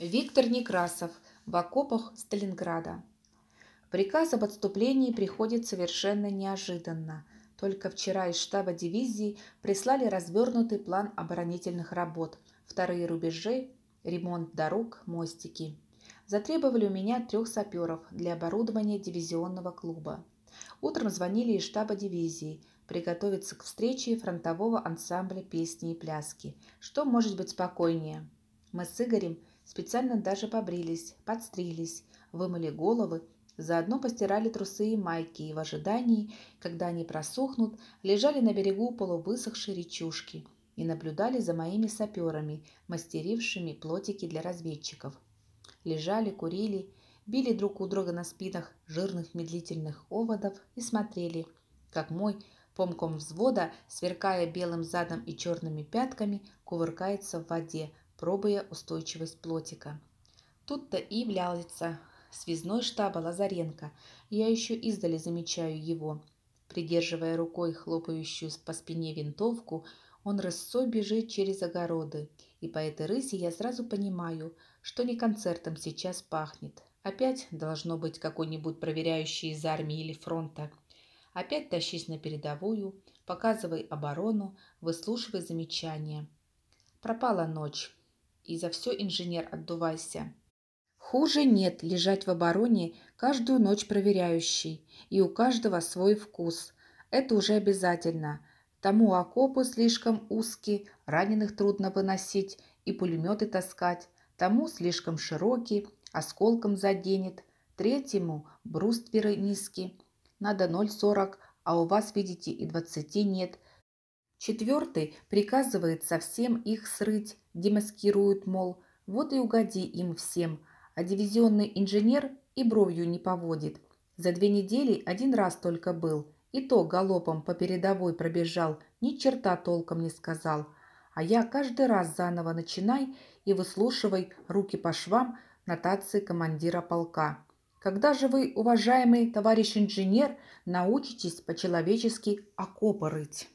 [0.00, 1.10] Виктор Некрасов
[1.44, 3.02] в окопах Сталинграда.
[3.90, 7.26] Приказ об отступлении приходит совершенно неожиданно.
[7.58, 15.76] Только вчера из штаба дивизии прислали развернутый план оборонительных работ, вторые рубежи, ремонт дорог, мостики.
[16.26, 20.24] Затребовали у меня трех саперов для оборудования дивизионного клуба.
[20.80, 26.56] Утром звонили из штаба дивизии приготовиться к встрече фронтового ансамбля песни и пляски.
[26.78, 28.26] Что может быть спокойнее?
[28.72, 29.38] Мы с Игорем
[29.70, 33.22] специально даже побрились, подстрились, вымыли головы,
[33.56, 39.76] заодно постирали трусы и майки и в ожидании, когда они просохнут, лежали на берегу полувысохшей
[39.76, 45.14] речушки и наблюдали за моими саперами, мастерившими плотики для разведчиков.
[45.84, 46.90] Лежали, курили,
[47.26, 51.46] били друг у друга на спинах жирных медлительных оводов и смотрели,
[51.92, 52.36] как мой
[52.74, 59.98] помком взвода, сверкая белым задом и черными пятками, кувыркается в воде, пробуя устойчивость плотика.
[60.66, 61.98] Тут-то и является
[62.30, 63.92] связной штаба Лазаренко.
[64.28, 66.22] Я еще издали замечаю его.
[66.68, 69.86] Придерживая рукой хлопающую по спине винтовку,
[70.22, 72.28] он рысцой бежит через огороды.
[72.60, 76.82] И по этой рысе я сразу понимаю, что не концертом сейчас пахнет.
[77.02, 80.70] Опять должно быть какой-нибудь проверяющий из армии или фронта.
[81.32, 86.28] Опять тащись на передовую, показывай оборону, выслушивай замечания.
[87.00, 87.96] Пропала ночь
[88.50, 90.34] и за все инженер отдувайся.
[90.98, 96.74] Хуже нет лежать в обороне каждую ночь проверяющий, и у каждого свой вкус.
[97.10, 98.44] Это уже обязательно.
[98.80, 104.08] Тому окопы слишком узкие, раненых трудно выносить и пулеметы таскать.
[104.36, 107.44] Тому слишком широкий, осколком заденет.
[107.76, 109.92] Третьему брустверы низкие.
[110.40, 113.60] Надо 0,40, а у вас, видите, и 20 нет–
[114.40, 120.60] Четвертый приказывает совсем их срыть, демаскирует, мол, вот и угоди им всем,
[120.94, 123.76] а дивизионный инженер и бровью не поводит.
[124.16, 129.58] За две недели один раз только был, и то галопом по передовой пробежал, ни черта
[129.58, 130.68] толком не сказал.
[131.14, 133.14] А я каждый раз заново начинай
[133.44, 137.44] и выслушивай руки по швам нотации командира полка.
[137.78, 140.34] Когда же вы, уважаемый товарищ инженер,
[140.64, 143.46] научитесь по-человечески окопы рыть?